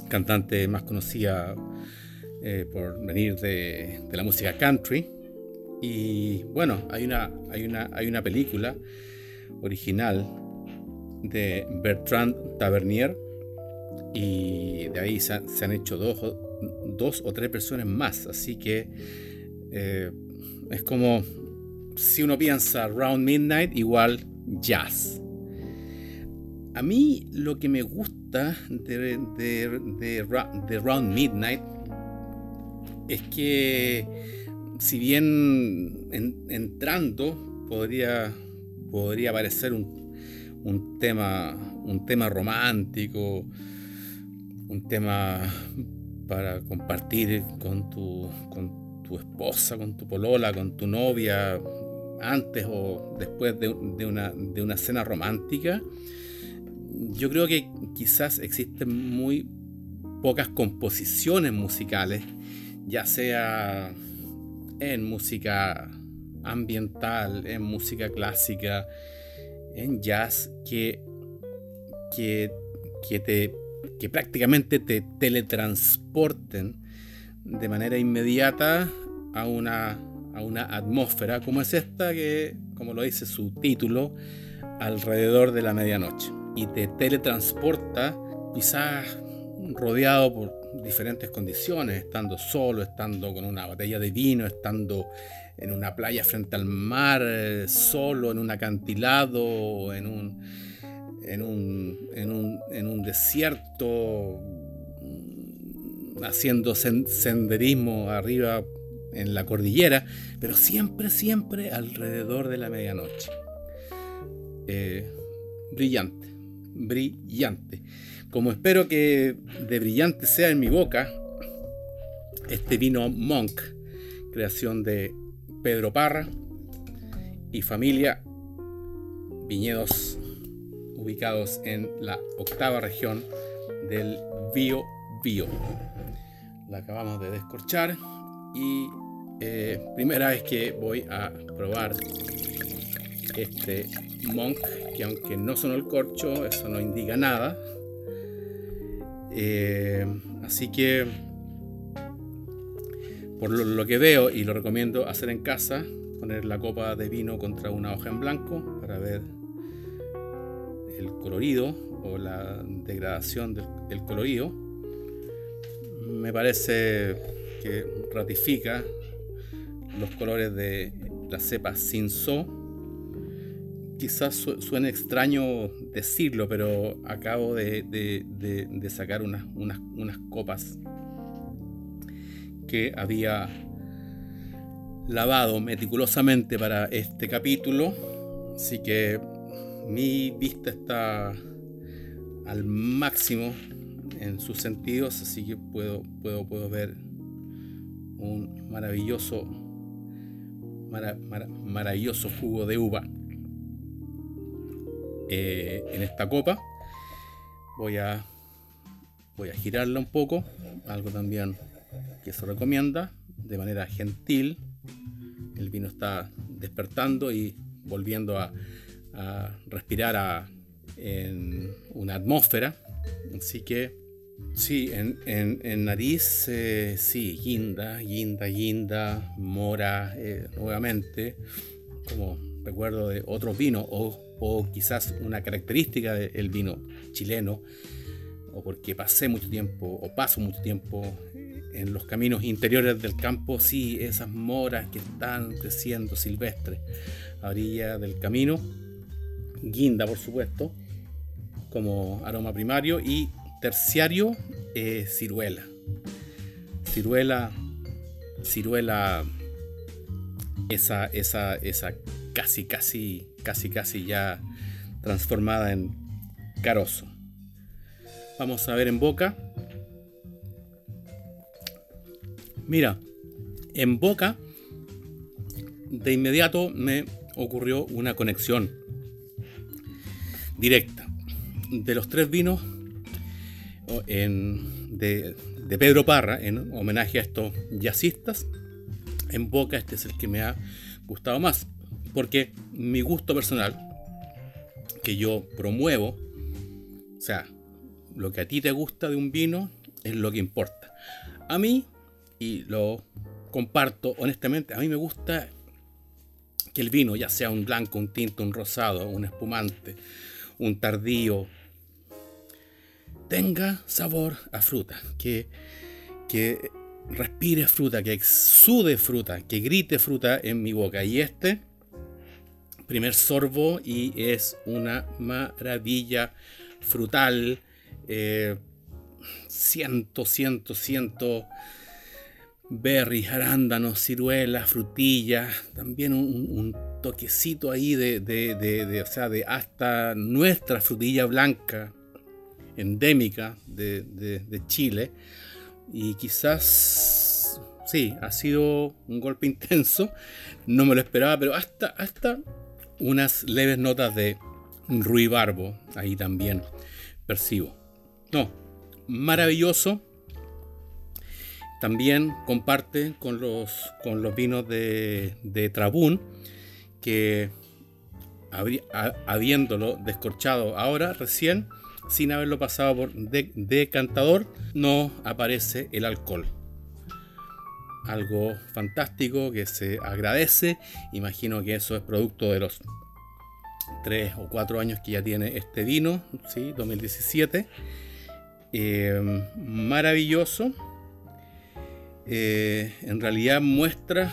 cantante 0.08 0.68
más 0.68 0.82
conocida 0.82 1.54
eh, 2.42 2.66
por 2.70 3.04
venir 3.04 3.36
de, 3.36 4.00
la 4.12 4.22
música 4.22 4.56
country. 4.56 5.06
Y 5.82 6.42
bueno, 6.44 6.88
hay 6.90 7.04
una, 7.04 7.30
hay 7.50 7.64
una, 7.66 7.90
hay 7.92 8.06
una 8.06 8.22
película 8.22 8.74
original 9.62 10.26
de 11.22 11.66
Bertrand 11.82 12.58
Tavernier 12.58 13.16
y 14.14 14.88
de 14.88 15.00
ahí 15.00 15.20
se, 15.20 15.34
han 15.34 15.72
hecho 15.72 15.96
dos, 15.98 16.36
dos, 16.96 17.22
o 17.24 17.32
tres 17.32 17.50
versiones 17.50 17.86
más, 17.86 18.26
así 18.26 18.56
que 18.56 18.88
eh, 19.72 20.10
es 20.70 20.82
como 20.82 21.22
si 21.96 22.22
uno 22.22 22.38
piensa 22.38 22.88
Round 22.88 23.24
Midnight, 23.24 23.76
igual 23.76 24.24
jazz. 24.46 25.20
A 26.76 26.82
mí 26.82 27.26
lo 27.32 27.58
que 27.58 27.70
me 27.70 27.80
gusta 27.80 28.54
de, 28.68 29.18
de, 29.98 30.78
Round 30.78 31.14
Midnight 31.14 31.62
es 33.08 33.22
que 33.22 34.06
si 34.78 34.98
bien 34.98 36.06
entrando 36.50 37.64
podría, 37.66 38.30
podría 38.90 39.32
parecer 39.32 39.72
un, 39.72 40.12
un, 40.64 40.98
tema, 40.98 41.56
un 41.86 42.04
tema 42.04 42.28
romántico, 42.28 43.46
un 44.68 44.86
tema 44.86 45.50
para 46.28 46.60
compartir 46.60 47.42
con 47.58 47.88
tu, 47.88 48.28
con 48.50 49.02
tu 49.02 49.16
esposa, 49.16 49.78
con 49.78 49.96
tu 49.96 50.06
polola, 50.06 50.52
con 50.52 50.76
tu 50.76 50.86
novia, 50.86 51.58
antes 52.20 52.66
o 52.68 53.16
después 53.18 53.58
de, 53.58 53.68
una, 53.68 54.30
de 54.30 54.60
una 54.60 54.76
cena 54.76 55.04
romántica, 55.04 55.80
yo 57.12 57.30
creo 57.30 57.46
que 57.46 57.68
quizás 57.94 58.38
existen 58.38 59.10
muy 59.10 59.48
pocas 60.22 60.48
composiciones 60.48 61.52
musicales, 61.52 62.22
ya 62.86 63.06
sea 63.06 63.92
en 64.80 65.04
música 65.04 65.90
ambiental, 66.42 67.46
en 67.46 67.62
música 67.62 68.08
clásica, 68.10 68.86
en 69.74 70.00
jazz, 70.00 70.50
que, 70.68 71.00
que, 72.14 72.50
que, 73.08 73.20
te, 73.20 73.54
que 73.98 74.08
prácticamente 74.08 74.78
te 74.78 75.02
teletransporten 75.18 76.76
de 77.44 77.68
manera 77.68 77.98
inmediata 77.98 78.90
a 79.34 79.46
una 79.46 80.00
a 80.36 80.42
una 80.42 80.64
atmósfera 80.64 81.40
como 81.40 81.62
es 81.62 81.72
esta, 81.72 82.12
que, 82.12 82.56
como 82.74 82.92
lo 82.92 83.02
dice 83.02 83.24
su 83.24 83.52
título, 83.52 84.14
alrededor 84.78 85.52
de 85.52 85.62
la 85.62 85.72
medianoche. 85.72 86.30
Y 86.56 86.66
te 86.68 86.88
teletransporta 86.88 88.16
quizás 88.54 89.18
rodeado 89.74 90.32
por 90.32 90.82
diferentes 90.82 91.30
condiciones, 91.30 92.04
estando 92.04 92.38
solo, 92.38 92.82
estando 92.82 93.32
con 93.32 93.44
una 93.44 93.66
botella 93.66 93.98
de 93.98 94.10
vino, 94.10 94.46
estando 94.46 95.06
en 95.58 95.72
una 95.72 95.94
playa 95.94 96.24
frente 96.24 96.56
al 96.56 96.64
mar, 96.64 97.22
solo, 97.68 98.30
en 98.30 98.38
un 98.38 98.50
acantilado, 98.50 99.92
en 99.94 100.06
un, 100.06 100.42
en 101.24 101.42
un, 101.42 102.10
en 102.14 102.30
un, 102.30 102.60
en 102.70 102.86
un 102.86 103.02
desierto, 103.02 104.40
haciendo 106.22 106.74
senderismo 106.74 108.10
arriba 108.10 108.62
en 109.12 109.34
la 109.34 109.46
cordillera, 109.46 110.04
pero 110.40 110.54
siempre, 110.54 111.10
siempre 111.10 111.70
alrededor 111.70 112.48
de 112.48 112.58
la 112.58 112.68
medianoche. 112.68 113.30
Eh, 114.66 115.10
brillante, 115.72 116.28
brillante. 116.76 117.82
Como 118.30 118.50
espero 118.50 118.88
que 118.88 119.36
de 119.66 119.80
brillante 119.80 120.26
sea 120.26 120.50
en 120.50 120.60
mi 120.60 120.68
boca, 120.68 121.10
este 122.50 122.76
vino 122.76 123.08
Monk, 123.08 123.60
creación 124.32 124.82
de 124.82 125.12
Pedro 125.62 125.92
Parra 125.92 126.28
y 127.52 127.62
familia, 127.62 128.22
viñedos 129.48 130.18
ubicados 130.96 131.60
en 131.64 131.88
la 132.00 132.18
octava 132.38 132.80
región 132.80 133.24
del 133.88 134.18
Bio 134.54 134.84
Bio. 135.22 135.46
La 136.68 136.78
acabamos 136.78 137.20
de 137.20 137.30
descorchar 137.30 137.96
y 138.54 138.88
eh, 139.40 139.80
primera 139.94 140.28
vez 140.28 140.42
que 140.42 140.72
voy 140.72 141.04
a 141.10 141.32
probar 141.56 141.94
este 143.42 143.86
Monk, 144.32 144.58
que 144.96 145.04
aunque 145.04 145.36
no 145.36 145.56
sonó 145.56 145.74
el 145.74 145.84
corcho, 145.84 146.46
eso 146.46 146.68
no 146.68 146.80
indica 146.80 147.16
nada. 147.16 147.58
Eh, 149.32 150.06
así 150.44 150.70
que, 150.70 151.06
por 153.38 153.50
lo, 153.50 153.86
que 153.86 153.98
veo 153.98 154.30
y 154.30 154.44
lo 154.44 154.54
recomiendo 154.54 155.06
hacer 155.06 155.28
en 155.28 155.42
casa, 155.42 155.84
poner 156.20 156.44
la 156.46 156.58
copa 156.58 156.96
de 156.96 157.08
vino 157.08 157.38
contra 157.38 157.70
una 157.70 157.92
hoja 157.92 158.08
en 158.08 158.20
blanco 158.20 158.78
para 158.80 158.98
ver 158.98 159.20
el 160.98 161.08
colorido 161.20 161.74
o 162.02 162.16
la 162.16 162.62
degradación 162.64 163.54
del 163.54 164.00
colorido. 164.06 164.50
Me 166.08 166.32
parece 166.32 167.16
que 167.62 167.84
ratifica 168.14 168.82
los 170.00 170.10
colores 170.12 170.54
de 170.54 170.92
la 171.30 171.40
cepa 171.40 171.74
Cinso. 171.74 172.55
Quizás 173.98 174.34
suene 174.34 174.90
extraño 174.90 175.68
decirlo, 175.94 176.48
pero 176.48 177.00
acabo 177.04 177.54
de, 177.54 178.24
sacar 178.90 179.22
unas, 179.22 179.44
unas, 179.54 180.18
copas 180.28 180.78
que 182.68 182.92
había 182.94 183.48
lavado 185.08 185.60
meticulosamente 185.60 186.58
para 186.58 186.86
este 186.86 187.26
capítulo. 187.28 187.94
Así 188.54 188.82
que 188.82 189.18
mi 189.88 190.30
vista 190.30 190.70
está 190.70 191.34
al 192.44 192.64
máximo 192.64 193.54
en 194.20 194.40
sus 194.40 194.58
sentidos, 194.58 195.22
así 195.22 195.46
que 195.46 195.56
puedo, 195.56 196.02
puedo, 196.20 196.46
puedo 196.46 196.68
ver 196.68 196.94
un 198.18 198.68
maravilloso, 198.70 199.44
maravilloso 201.64 202.28
jugo 202.40 202.66
de 202.66 202.76
uva 202.76 203.02
eh, 205.28 205.84
en 205.92 206.02
esta 206.02 206.28
copa. 206.28 206.58
Voy 207.78 207.98
a, 207.98 208.24
voy 209.36 209.50
a 209.50 209.54
girarla 209.54 209.98
un 209.98 210.06
poco, 210.06 210.44
algo 210.86 211.10
también 211.10 211.56
que 212.24 212.32
se 212.32 212.46
recomienda 212.46 213.12
de 213.36 213.58
manera 213.58 213.86
gentil. 213.86 214.58
El 215.56 215.70
vino 215.70 215.88
está 215.88 216.30
despertando 216.48 217.30
y 217.32 217.54
volviendo 217.84 218.38
a, 218.38 218.52
respirar 219.68 220.46
en 220.98 221.70
una 221.94 222.16
atmósfera. 222.16 222.76
Así 223.34 223.62
que 223.62 223.94
sí, 224.54 224.90
en, 224.92 225.84
nariz, 225.86 226.48
eh, 226.48 226.96
sí, 226.98 227.40
guinda, 227.42 227.96
guinda, 227.98 228.46
guinda, 228.46 229.34
mora, 229.38 230.12
eh, 230.18 230.48
nuevamente, 230.58 231.36
como 232.10 232.36
recuerdo 232.66 233.08
de 233.08 233.22
otros 233.26 233.56
vinos, 233.56 233.86
o, 233.88 234.20
o 234.40 234.70
quizás 234.72 235.14
una 235.22 235.42
característica 235.42 236.12
del 236.14 236.50
vino 236.50 236.78
chileno, 237.12 237.62
o 238.52 238.62
porque 238.62 238.94
pasé 238.94 239.28
mucho 239.28 239.48
tiempo, 239.48 239.86
o 239.86 240.14
paso 240.14 240.40
mucho 240.40 240.60
tiempo 240.60 241.16
en 241.72 241.92
los 241.92 242.04
caminos 242.04 242.42
interiores 242.42 243.00
del 243.00 243.16
campo, 243.16 243.60
sí, 243.60 243.98
esas 244.00 244.28
moras 244.28 244.88
que 244.90 244.98
están 244.98 245.56
creciendo 245.58 246.16
silvestres 246.16 246.80
a 247.42 247.50
orilla 247.50 247.98
del 247.98 248.18
camino, 248.18 248.58
guinda 249.62 250.06
por 250.06 250.18
supuesto, 250.18 250.72
como 251.70 252.22
aroma 252.24 252.52
primario, 252.52 252.98
y 252.98 253.28
terciario, 253.60 254.36
eh, 254.74 255.06
ciruela. 255.06 255.62
Ciruela, 256.84 257.52
ciruela, 258.42 259.24
esa, 260.70 261.06
esa, 261.06 261.56
esa 261.56 261.92
casi, 262.36 262.66
casi, 262.66 263.26
casi, 263.42 263.70
casi 263.70 264.04
ya 264.04 264.42
transformada 265.00 265.72
en 265.72 265.96
carozo. 266.62 267.06
Vamos 268.38 268.68
a 268.68 268.74
ver 268.74 268.88
en 268.88 269.00
boca. 269.00 269.34
Mira, 272.66 272.98
en 273.72 273.98
boca 273.98 274.36
de 275.88 276.12
inmediato 276.12 276.68
me 276.68 277.06
ocurrió 277.36 277.86
una 277.86 278.12
conexión 278.12 278.70
directa 280.58 281.06
de 281.70 281.94
los 281.94 282.06
tres 282.10 282.28
vinos 282.28 282.60
de, 284.10 285.34
Pedro 285.78 286.04
Parra 286.04 286.38
en 286.38 286.70
homenaje 286.74 287.18
a 287.18 287.22
estos 287.22 287.54
jazzistas. 287.70 288.46
En 289.30 289.48
boca 289.48 289.78
este 289.78 289.94
es 289.94 290.04
el 290.04 290.18
que 290.18 290.28
me 290.28 290.42
ha 290.42 290.54
gustado 291.06 291.40
más, 291.40 291.66
porque 292.16 292.50
mi 292.72 293.02
gusto 293.02 293.34
personal, 293.34 293.76
que 295.02 295.16
yo 295.16 295.44
promuevo, 295.54 296.16
o 297.18 297.20
sea, 297.20 297.46
lo 298.16 298.32
que 298.32 298.40
a 298.40 298.48
ti 298.48 298.62
te 298.62 298.70
gusta 298.70 299.10
de 299.10 299.16
un 299.16 299.30
vino 299.30 299.70
es 300.02 300.14
lo 300.16 300.32
que 300.32 300.38
importa. 300.38 300.94
A 301.46 301.58
mí 301.58 301.84
y 302.38 302.64
lo 302.68 303.04
comparto 303.50 304.14
honestamente, 304.16 304.72
a 304.72 304.78
mí 304.78 304.88
me 304.88 304.96
gusta 304.96 305.50
que 306.72 306.80
el 306.80 306.88
vino, 306.88 307.16
ya 307.16 307.28
sea 307.28 307.50
un 307.50 307.66
blanco, 307.66 307.98
un 307.98 308.10
tinto, 308.10 308.42
un 308.42 308.54
rosado, 308.54 309.06
un 309.06 309.26
espumante, 309.26 309.94
un 310.58 310.80
tardío, 310.80 311.46
tenga 313.28 313.82
sabor 313.84 314.38
a 314.52 314.62
fruta, 314.62 314.98
que, 315.18 315.48
que 316.30 316.70
respire 317.10 317.68
fruta, 317.68 318.02
que 318.02 318.14
exude 318.14 318.96
fruta, 318.96 319.42
que 319.42 319.60
grite 319.60 319.98
fruta 319.98 320.40
en 320.42 320.62
mi 320.62 320.72
boca. 320.72 321.04
Y 321.04 321.20
este, 321.20 321.60
primer 322.86 323.14
sorbo, 323.14 323.80
y 323.84 324.12
es 324.16 324.56
una 324.66 325.06
maravilla 325.18 326.32
frutal. 326.80 327.58
Eh, 328.08 328.56
ciento, 329.48 330.24
ciento, 330.24 330.74
ciento 330.74 331.46
berries, 332.68 333.30
arándanos, 333.30 334.00
ciruelas, 334.00 334.70
frutillas, 334.70 335.64
también 335.74 336.12
un, 336.12 336.74
toquecito 337.02 337.70
ahí 337.70 337.94
de, 337.94 338.20
de, 338.20 339.02
o 339.02 339.06
sea, 339.06 339.28
de 339.28 339.44
hasta 339.44 340.14
nuestra 340.16 340.80
frutilla 340.80 341.26
blanca 341.26 341.92
endémica 342.76 343.56
de, 343.66 344.62
Chile. 344.66 345.12
Y 345.92 346.14
quizás, 346.14 347.60
sí, 347.86 348.14
ha 348.20 348.32
sido 348.32 348.94
un 349.06 349.20
golpe 349.20 349.46
intenso, 349.46 350.10
no 350.66 350.84
me 350.84 350.94
lo 350.94 351.00
esperaba, 351.00 351.38
pero 351.38 351.54
hasta, 351.54 351.86
hasta 351.86 352.40
unas 352.98 353.44
leves 353.44 353.78
notas 353.78 354.14
de 354.14 354.38
ruibarbo 354.88 355.78
ahí 355.94 356.16
también 356.16 356.62
percibo. 357.26 357.74
No, 358.32 358.50
maravilloso 359.08 360.02
también 361.80 362.32
comparte 362.46 363.14
con 363.18 363.40
los, 363.40 363.92
con 364.02 364.22
los 364.22 364.34
vinos 364.34 364.66
de, 364.66 365.36
de 365.42 365.68
Trabún, 365.68 366.20
que 367.00 367.50
habiéndolo 369.26 369.96
descorchado 369.96 370.78
ahora, 370.78 371.12
recién, 371.12 371.68
sin 372.08 372.32
haberlo 372.32 372.58
pasado 372.58 372.96
por 372.96 373.12
decantador, 373.12 374.46
no 374.74 375.10
aparece 375.24 375.88
el 375.92 376.04
alcohol. 376.04 376.46
Algo 378.06 378.54
fantástico 378.72 379.52
que 379.52 379.66
se 379.66 379.98
agradece. 380.02 380.78
Imagino 381.12 381.62
que 381.62 381.74
eso 381.74 381.96
es 381.96 382.02
producto 382.02 382.52
de 382.52 382.60
los 382.60 382.80
3 384.04 384.34
o 384.38 384.48
4 384.48 384.80
años 384.80 385.00
que 385.04 385.12
ya 385.12 385.22
tiene 385.22 385.56
este 385.56 385.84
vino, 385.84 386.22
¿sí? 386.48 386.72
2017. 386.76 387.66
Eh, 388.72 389.44
maravilloso 389.56 390.72
eh, 392.28 392.92
en 393.02 393.20
realidad 393.20 393.60
muestra 393.60 394.32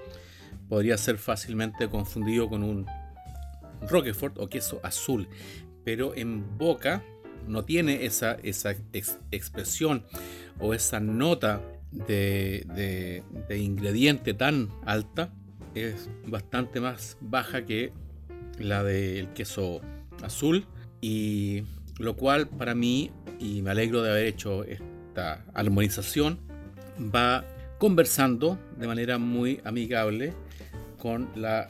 podría 0.68 0.97
ser 0.99 1.18
fácilmente 1.18 1.88
confundido 1.88 2.49
con 2.49 2.62
un 2.62 2.87
Roquefort 3.88 4.38
o 4.38 4.49
queso 4.49 4.79
azul, 4.85 5.29
pero 5.85 6.14
en 6.14 6.57
boca 6.59 7.03
no 7.49 7.64
tiene 7.64 8.05
esa, 8.05 8.35
esa 8.45 8.77
expresión 9.33 10.07
o 10.61 10.75
esa 10.75 11.01
nota 11.01 11.61
de, 11.90 13.25
ingrediente 13.51 14.33
tan 14.33 14.68
alta, 14.87 15.33
es 15.75 16.09
bastante 16.27 16.81
más 16.81 17.16
baja 17.21 17.64
que 17.64 17.92
la 18.58 18.82
del 18.84 19.28
queso 19.28 19.80
azul 20.22 20.66
y 21.00 21.64
lo 21.98 22.16
cual 22.16 22.48
para 22.48 22.74
mí, 22.74 23.10
y 23.38 23.62
me 23.62 23.70
alegro 23.70 24.02
de 24.02 24.10
haber 24.10 24.26
hecho 24.26 24.64
esta 24.64 25.44
armonización, 25.54 26.38
va 26.98 27.44
conversando 27.78 28.58
de 28.78 28.86
manera 28.86 29.18
muy 29.18 29.60
amigable 29.64 30.32
con 30.98 31.28
la 31.34 31.68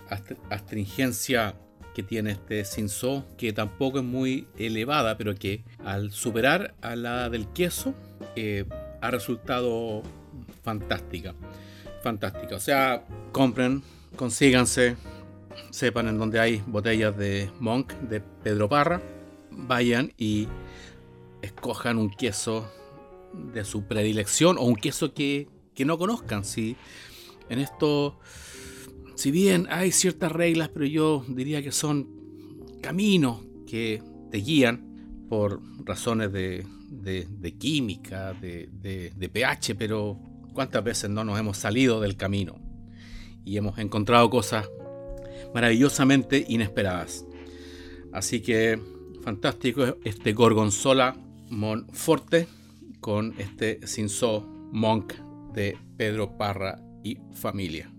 astringencia 0.50 1.54
que 1.94 2.02
tiene 2.02 2.32
este 2.32 2.64
Cinso, 2.64 3.26
que 3.36 3.52
tampoco 3.52 3.98
es 3.98 4.04
muy 4.04 4.46
elevada, 4.58 5.16
pero 5.16 5.34
que 5.34 5.62
al 5.84 6.10
superar 6.10 6.74
a 6.82 6.96
la 6.96 7.30
del 7.30 7.46
queso 7.48 7.94
eh, 8.36 8.64
ha 9.00 9.10
resultado 9.10 10.02
fantástica. 10.62 11.34
Fantástica. 12.02 12.56
O 12.56 12.60
sea, 12.60 13.04
compren, 13.32 13.82
consíganse, 14.16 14.96
sepan 15.70 16.08
en 16.08 16.18
dónde 16.18 16.40
hay 16.40 16.62
botellas 16.66 17.16
de 17.16 17.50
Monk, 17.60 17.92
de 17.94 18.20
Pedro 18.20 18.68
Parra, 18.68 19.02
vayan 19.50 20.12
y 20.16 20.48
escojan 21.42 21.98
un 21.98 22.10
queso 22.10 22.70
de 23.52 23.64
su 23.64 23.84
predilección 23.84 24.58
o 24.58 24.62
un 24.62 24.76
queso 24.76 25.14
que, 25.14 25.48
que 25.74 25.84
no 25.84 25.98
conozcan. 25.98 26.44
Si 26.44 26.76
en 27.48 27.58
esto 27.58 28.18
si 29.22 29.30
bien 29.30 29.68
hay 29.70 29.92
ciertas 29.92 30.32
reglas, 30.32 30.68
pero 30.70 30.84
yo 30.84 31.24
diría 31.28 31.62
que 31.62 31.70
son 31.70 32.08
caminos 32.80 33.38
que 33.68 34.02
te 34.32 34.38
guían 34.38 35.26
por 35.28 35.60
razones 35.84 36.32
de, 36.32 36.66
química, 37.58 38.32
de, 38.34 39.30
pH, 39.32 39.76
pero 39.76 40.18
¿cuántas 40.52 40.82
veces 40.82 41.10
no 41.10 41.22
nos 41.24 41.38
hemos 41.38 41.56
salido 41.56 42.00
del 42.00 42.16
camino? 42.16 42.58
Y 43.44 43.56
hemos 43.56 43.78
encontrado 43.78 44.28
cosas 44.28 44.68
maravillosamente 45.54 46.44
inesperadas. 46.48 47.24
Así 48.12 48.40
que 48.40 48.78
fantástico 49.22 49.98
este 50.04 50.32
Gorgonzola 50.32 51.16
Monforte 51.48 52.46
con 53.00 53.34
este 53.38 53.86
Cinso 53.86 54.46
Monk 54.72 55.14
de 55.54 55.76
Pedro 55.96 56.36
Parra 56.36 56.80
y 57.04 57.18
familia 57.32 57.90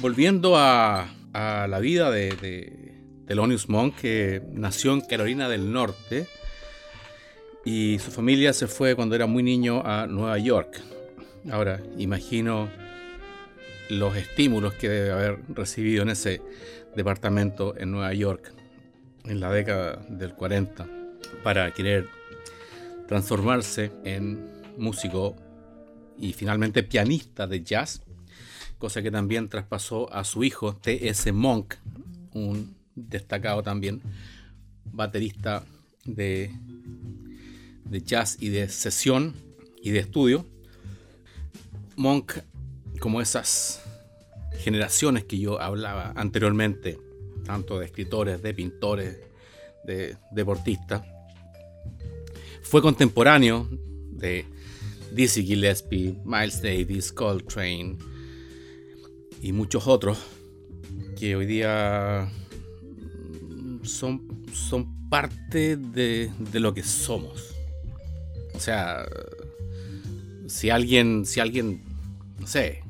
volviendo 0.00 0.56
a, 0.56 1.08
la 1.32 1.78
vida 1.78 2.10
de, 2.10 2.30
de 2.32 2.94
Thelonious 3.26 3.68
Monk, 3.68 3.94
que 3.96 4.42
nació 4.52 4.92
en 4.92 5.02
Carolina 5.02 5.48
del 5.48 5.72
Norte 5.72 6.26
y 7.64 7.98
su 8.00 8.10
familia 8.10 8.52
se 8.52 8.66
fue 8.66 8.96
cuando 8.96 9.14
era 9.14 9.26
muy 9.26 9.44
niño 9.44 9.82
a 9.84 10.06
Nueva 10.08 10.36
York. 10.38 10.80
Ahora, 11.50 11.80
imagino 11.96 12.68
los 13.88 14.16
estímulos 14.16 14.74
que 14.74 14.88
debe 14.88 15.12
haber 15.12 15.38
recibido 15.48 16.02
en 16.02 16.08
ese 16.10 16.42
departamento 16.98 17.74
en 17.78 17.90
Nueva 17.90 18.12
York 18.12 18.52
en 19.24 19.40
la 19.40 19.50
década 19.50 20.04
del 20.10 20.34
40 20.34 20.86
para 21.42 21.72
querer 21.72 22.08
transformarse 23.06 23.90
en 24.04 24.46
músico 24.76 25.34
y 26.18 26.34
finalmente 26.34 26.82
pianista 26.82 27.46
de 27.46 27.62
jazz 27.62 28.02
cosa 28.78 29.02
que 29.02 29.10
también 29.10 29.48
traspasó 29.48 30.12
a 30.12 30.24
su 30.24 30.44
hijo 30.44 30.74
T.S. 30.76 31.32
Monk, 31.32 31.74
un 32.32 32.76
destacado 32.94 33.62
también 33.62 34.00
baterista 34.84 35.64
de, 36.04 36.52
de 37.84 38.02
jazz 38.02 38.36
y 38.40 38.48
de 38.48 38.68
sesión 38.68 39.34
y 39.82 39.90
de 39.90 39.98
estudio. 39.98 40.46
Monk, 41.96 42.34
como 43.00 43.20
esas 43.20 43.82
generaciones 44.58 45.24
que 45.24 45.38
yo 45.38 45.60
hablaba 45.60 46.12
anteriormente, 46.16 46.98
tanto 47.44 47.78
de 47.78 47.86
escritores, 47.86 48.42
de 48.42 48.54
pintores, 48.54 49.18
de 49.84 50.16
deportistas, 50.32 51.02
fue 52.62 52.82
contemporáneo 52.82 53.66
de 54.10 54.44
Dizzy 55.12 55.44
Gillespie, 55.44 56.14
Miles 56.24 56.60
Davis, 56.60 57.12
Coltrane, 57.12 57.96
y 59.40 59.52
muchos 59.52 59.86
otros 59.86 60.18
que 61.18 61.36
hoy 61.36 61.46
día 61.46 62.28
son, 63.82 64.44
son 64.52 65.08
parte 65.08 65.76
de, 65.76 66.30
lo 66.54 66.74
que 66.74 66.82
somos. 66.82 67.54
O 68.54 68.60
sea, 68.60 69.06
si 70.46 70.70
alguien, 70.70 71.24
si 71.24 71.40
alguien, 71.40 71.82
no 72.38 72.46
sé, 72.46 72.82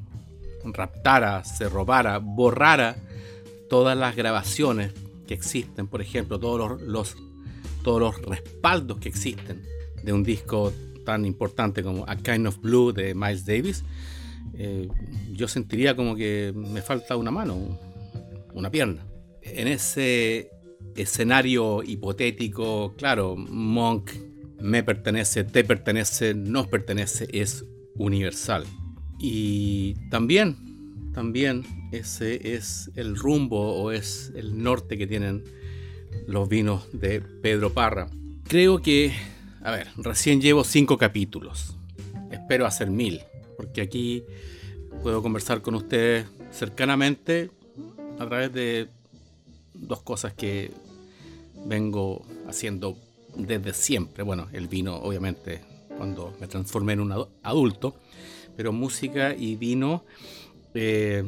raptara, 0.74 1.44
se 1.44 1.68
robara, 1.68 2.18
borrara 2.18 2.96
todas 3.68 3.96
las 3.96 4.16
grabaciones 4.16 4.92
que 5.26 5.34
existen, 5.34 5.86
por 5.86 6.00
ejemplo, 6.00 6.38
todos 6.38 6.80
los, 6.82 7.16
todos 7.82 8.00
los 8.00 8.22
respaldos 8.22 8.98
que 8.98 9.08
existen 9.08 9.62
de 10.02 10.12
un 10.12 10.22
disco 10.22 10.72
tan 11.04 11.24
importante 11.24 11.82
como 11.82 12.04
A 12.08 12.16
Kind 12.16 12.46
of 12.46 12.58
Blue 12.60 12.92
de 12.92 13.14
Miles 13.14 13.44
Davis, 13.44 13.84
eh, 14.54 14.88
yo 15.32 15.48
sentiría 15.48 15.94
como 15.94 16.16
que 16.16 16.52
me 16.54 16.82
falta 16.82 17.16
una 17.16 17.30
mano, 17.30 17.78
una 18.54 18.70
pierna. 18.70 19.06
En 19.42 19.68
ese 19.68 20.50
escenario 20.96 21.82
hipotético, 21.82 22.94
claro, 22.96 23.36
Monk 23.36 24.10
me 24.60 24.82
pertenece, 24.82 25.44
te 25.44 25.64
pertenece, 25.64 26.34
nos 26.34 26.66
pertenece, 26.66 27.28
es 27.32 27.64
universal. 27.94 28.64
Y 29.18 29.94
también, 30.10 31.10
también 31.12 31.64
ese 31.92 32.54
es 32.54 32.90
el 32.94 33.16
rumbo 33.16 33.74
o 33.74 33.90
es 33.90 34.32
el 34.36 34.62
norte 34.62 34.96
que 34.96 35.06
tienen 35.06 35.44
los 36.26 36.48
vinos 36.48 36.86
de 36.92 37.20
Pedro 37.20 37.72
Parra. 37.72 38.08
Creo 38.46 38.80
que, 38.80 39.12
a 39.62 39.72
ver, 39.72 39.88
recién 39.96 40.40
llevo 40.40 40.64
cinco 40.64 40.96
capítulos. 40.96 41.74
Espero 42.30 42.66
hacer 42.66 42.90
mil 42.90 43.20
porque 43.56 43.80
aquí 43.80 44.22
puedo 45.02 45.20
conversar 45.20 45.62
con 45.62 45.74
ustedes 45.74 46.26
cercanamente 46.52 47.50
a 48.18 48.26
través 48.26 48.52
de 48.52 48.88
dos 49.74 50.00
cosas 50.02 50.32
que 50.32 50.70
vengo 51.66 52.24
haciendo 52.46 52.96
desde 53.36 53.74
siempre. 53.74 54.22
Bueno, 54.22 54.48
el 54.52 54.68
vino, 54.68 54.96
obviamente, 54.96 55.60
cuando 55.96 56.34
me 56.40 56.46
transformé 56.46 56.94
en 56.94 57.00
un 57.00 57.26
adulto, 57.42 57.96
pero 58.58 58.72
música 58.72 59.36
y 59.38 59.54
vino, 59.54 60.02
eh, 60.74 61.22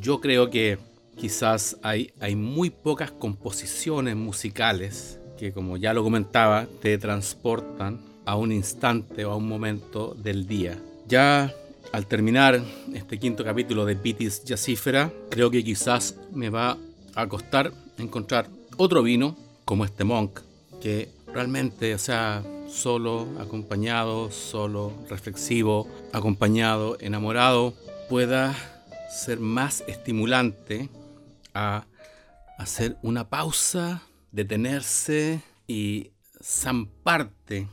yo 0.00 0.22
creo 0.22 0.48
que 0.48 0.78
quizás 1.14 1.76
hay, 1.82 2.12
hay 2.18 2.34
muy 2.34 2.70
pocas 2.70 3.10
composiciones 3.10 4.16
musicales 4.16 5.20
que, 5.38 5.52
como 5.52 5.76
ya 5.76 5.92
lo 5.92 6.02
comentaba, 6.02 6.66
te 6.80 6.96
transportan 6.96 8.00
a 8.24 8.36
un 8.36 8.52
instante 8.52 9.26
o 9.26 9.32
a 9.32 9.36
un 9.36 9.48
momento 9.48 10.16
del 10.16 10.46
día. 10.46 10.78
Ya 11.06 11.52
al 11.92 12.06
terminar 12.06 12.64
este 12.94 13.18
quinto 13.18 13.44
capítulo 13.44 13.84
de 13.84 13.96
Vitis 13.96 14.42
Jazzífera, 14.42 15.12
creo 15.28 15.50
que 15.50 15.62
quizás 15.62 16.16
me 16.32 16.48
va 16.48 16.78
a 17.16 17.26
costar 17.26 17.70
encontrar 17.98 18.48
otro 18.78 19.02
vino 19.02 19.36
como 19.66 19.84
este 19.84 20.04
Monk, 20.04 20.40
que 20.80 21.10
realmente, 21.34 21.94
o 21.94 21.98
sea, 21.98 22.42
solo, 22.70 23.26
acompañado, 23.38 24.30
solo, 24.30 24.92
reflexivo, 25.08 25.88
acompañado, 26.12 26.96
enamorado, 27.00 27.74
pueda 28.08 28.54
ser 29.10 29.40
más 29.40 29.82
estimulante 29.88 30.88
a 31.52 31.86
hacer 32.58 32.96
una 33.02 33.28
pausa, 33.28 34.02
detenerse 34.32 35.40
y 35.66 36.10
zamparte 36.42 37.68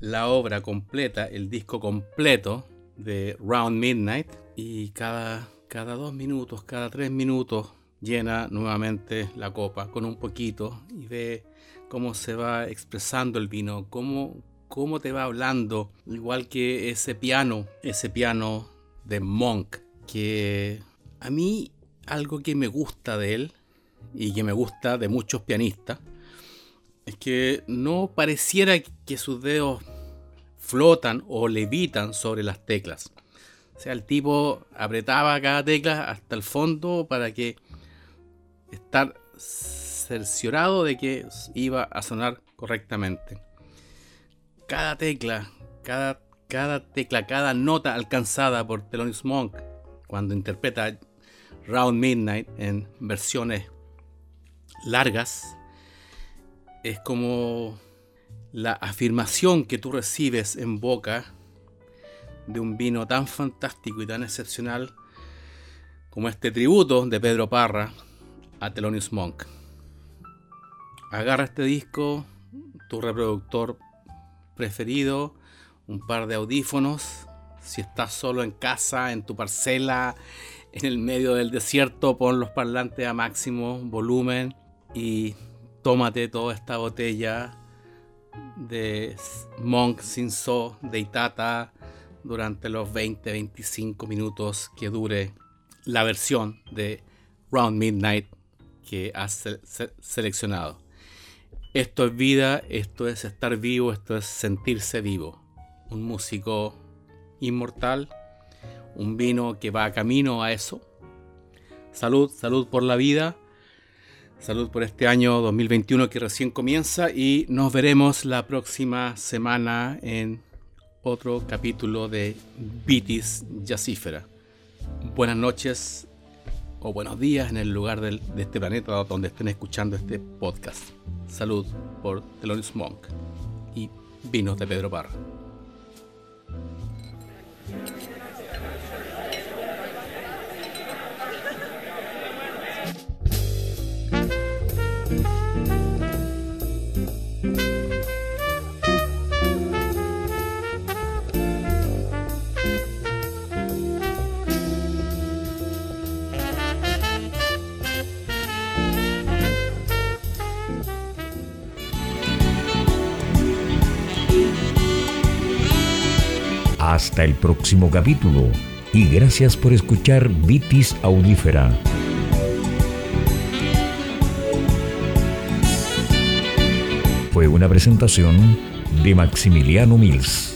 la 0.00 0.28
obra 0.28 0.60
completa, 0.60 1.26
el 1.26 1.48
disco 1.48 1.80
completo 1.80 2.64
de 2.96 3.36
Round 3.40 3.78
Midnight. 3.78 4.28
Y 4.56 4.90
cada, 4.90 5.48
cada 5.68 5.94
dos 5.94 6.12
minutos, 6.12 6.62
cada 6.64 6.90
tres 6.90 7.10
minutos 7.10 7.72
llena 8.00 8.48
nuevamente 8.50 9.30
la 9.36 9.52
copa 9.52 9.90
con 9.90 10.04
un 10.04 10.16
poquito 10.16 10.82
y 10.90 11.06
ve 11.06 11.44
cómo 11.88 12.14
se 12.14 12.34
va 12.34 12.68
expresando 12.68 13.38
el 13.38 13.48
vino, 13.48 13.86
cómo, 13.90 14.42
cómo 14.68 15.00
te 15.00 15.12
va 15.12 15.24
hablando, 15.24 15.90
igual 16.06 16.48
que 16.48 16.90
ese 16.90 17.14
piano, 17.14 17.66
ese 17.82 18.10
piano 18.10 18.68
de 19.04 19.20
Monk, 19.20 19.76
que 20.06 20.82
a 21.20 21.30
mí 21.30 21.70
algo 22.06 22.40
que 22.40 22.54
me 22.54 22.66
gusta 22.66 23.16
de 23.16 23.34
él 23.34 23.52
y 24.14 24.32
que 24.32 24.42
me 24.42 24.52
gusta 24.52 24.98
de 24.98 25.08
muchos 25.08 25.42
pianistas 25.42 25.98
es 27.06 27.16
que 27.16 27.64
no 27.66 28.10
pareciera 28.14 28.78
que 28.78 29.16
sus 29.18 29.42
dedos 29.42 29.82
flotan 30.58 31.22
o 31.28 31.48
levitan 31.48 32.14
sobre 32.14 32.42
las 32.42 32.64
teclas. 32.64 33.12
O 33.76 33.80
sea, 33.80 33.92
el 33.92 34.04
tipo 34.04 34.64
apretaba 34.74 35.40
cada 35.40 35.64
tecla 35.64 36.04
hasta 36.04 36.34
el 36.34 36.42
fondo 36.42 37.06
para 37.08 37.34
que 37.34 37.56
estar 38.70 39.14
cerciorado 40.06 40.84
de 40.84 40.96
que 40.96 41.26
iba 41.54 41.84
a 41.84 42.02
sonar 42.02 42.40
correctamente. 42.56 43.40
Cada 44.66 44.96
tecla, 44.96 45.50
cada, 45.82 46.20
cada 46.48 46.90
tecla, 46.92 47.26
cada 47.26 47.54
nota 47.54 47.94
alcanzada 47.94 48.66
por 48.66 48.88
Thelonious 48.88 49.24
Monk 49.24 49.56
cuando 50.06 50.34
interpreta 50.34 50.98
Round 51.66 51.98
Midnight 51.98 52.48
en 52.58 52.88
versiones 53.00 53.70
largas 54.86 55.56
es 56.82 57.00
como 57.00 57.78
la 58.52 58.72
afirmación 58.72 59.64
que 59.64 59.78
tú 59.78 59.90
recibes 59.90 60.56
en 60.56 60.78
boca 60.80 61.34
de 62.46 62.60
un 62.60 62.76
vino 62.76 63.06
tan 63.06 63.26
fantástico 63.26 64.02
y 64.02 64.06
tan 64.06 64.22
excepcional 64.22 64.94
como 66.10 66.28
este 66.28 66.50
tributo 66.50 67.06
de 67.06 67.18
Pedro 67.18 67.48
Parra 67.48 67.92
a 68.60 68.72
Thelonious 68.72 69.12
Monk. 69.12 69.44
Agarra 71.14 71.44
este 71.44 71.62
disco, 71.62 72.26
tu 72.90 73.00
reproductor 73.00 73.78
preferido, 74.56 75.32
un 75.86 76.04
par 76.04 76.26
de 76.26 76.34
audífonos. 76.34 77.28
Si 77.62 77.80
estás 77.82 78.12
solo 78.12 78.42
en 78.42 78.50
casa, 78.50 79.12
en 79.12 79.24
tu 79.24 79.36
parcela, 79.36 80.16
en 80.72 80.84
el 80.84 80.98
medio 80.98 81.34
del 81.34 81.52
desierto, 81.52 82.18
pon 82.18 82.40
los 82.40 82.50
parlantes 82.50 83.06
a 83.06 83.14
máximo 83.14 83.78
volumen 83.78 84.56
y 84.92 85.36
tómate 85.82 86.26
toda 86.26 86.52
esta 86.52 86.78
botella 86.78 87.60
de 88.56 89.14
Monk 89.62 90.00
Sin 90.00 90.32
So 90.32 90.78
de 90.82 90.98
Itata 90.98 91.72
durante 92.24 92.68
los 92.68 92.88
20-25 92.92 94.08
minutos 94.08 94.72
que 94.76 94.90
dure 94.90 95.32
la 95.84 96.02
versión 96.02 96.60
de 96.72 97.04
Round 97.52 97.78
Midnight 97.78 98.26
que 98.82 99.12
has 99.14 99.44
seleccionado. 100.00 100.83
Esto 101.74 102.06
es 102.06 102.16
vida, 102.16 102.62
esto 102.68 103.08
es 103.08 103.24
estar 103.24 103.56
vivo, 103.56 103.92
esto 103.92 104.16
es 104.16 104.26
sentirse 104.26 105.00
vivo. 105.00 105.42
Un 105.90 106.04
músico 106.04 106.72
inmortal, 107.40 108.08
un 108.94 109.16
vino 109.16 109.58
que 109.58 109.72
va 109.72 109.90
camino 109.90 110.44
a 110.44 110.52
eso. 110.52 110.80
Salud, 111.90 112.30
salud 112.30 112.68
por 112.68 112.84
la 112.84 112.94
vida, 112.94 113.34
salud 114.38 114.70
por 114.70 114.84
este 114.84 115.08
año 115.08 115.40
2021 115.40 116.08
que 116.10 116.20
recién 116.20 116.52
comienza 116.52 117.10
y 117.10 117.44
nos 117.48 117.72
veremos 117.72 118.24
la 118.24 118.46
próxima 118.46 119.16
semana 119.16 119.98
en 120.00 120.42
otro 121.02 121.42
capítulo 121.44 122.08
de 122.08 122.36
Vitis 122.86 123.44
Jazzífera. 123.64 124.28
Buenas 125.16 125.36
noches 125.36 126.06
o 126.84 126.92
buenos 126.92 127.18
días 127.18 127.48
en 127.48 127.56
el 127.56 127.70
lugar 127.72 128.02
de 128.02 128.20
este 128.36 128.60
planeta 128.60 129.02
donde 129.04 129.28
estén 129.28 129.48
escuchando 129.48 129.96
este 129.96 130.18
podcast. 130.18 130.90
Salud 131.26 131.64
por 132.02 132.20
Thelonious 132.40 132.76
Monk 132.76 133.06
y 133.74 133.88
vinos 134.30 134.58
de 134.58 134.66
Pedro 134.66 134.90
Parra. 134.90 135.08
Hasta 166.94 167.24
el 167.24 167.34
próximo 167.34 167.90
capítulo 167.90 168.52
y 168.92 169.08
gracias 169.08 169.56
por 169.56 169.72
escuchar 169.72 170.28
Vitis 170.28 170.94
Audífera. 171.02 171.76
Fue 177.32 177.48
una 177.48 177.68
presentación 177.68 178.56
de 179.02 179.12
Maximiliano 179.12 179.98
Mills. 179.98 180.53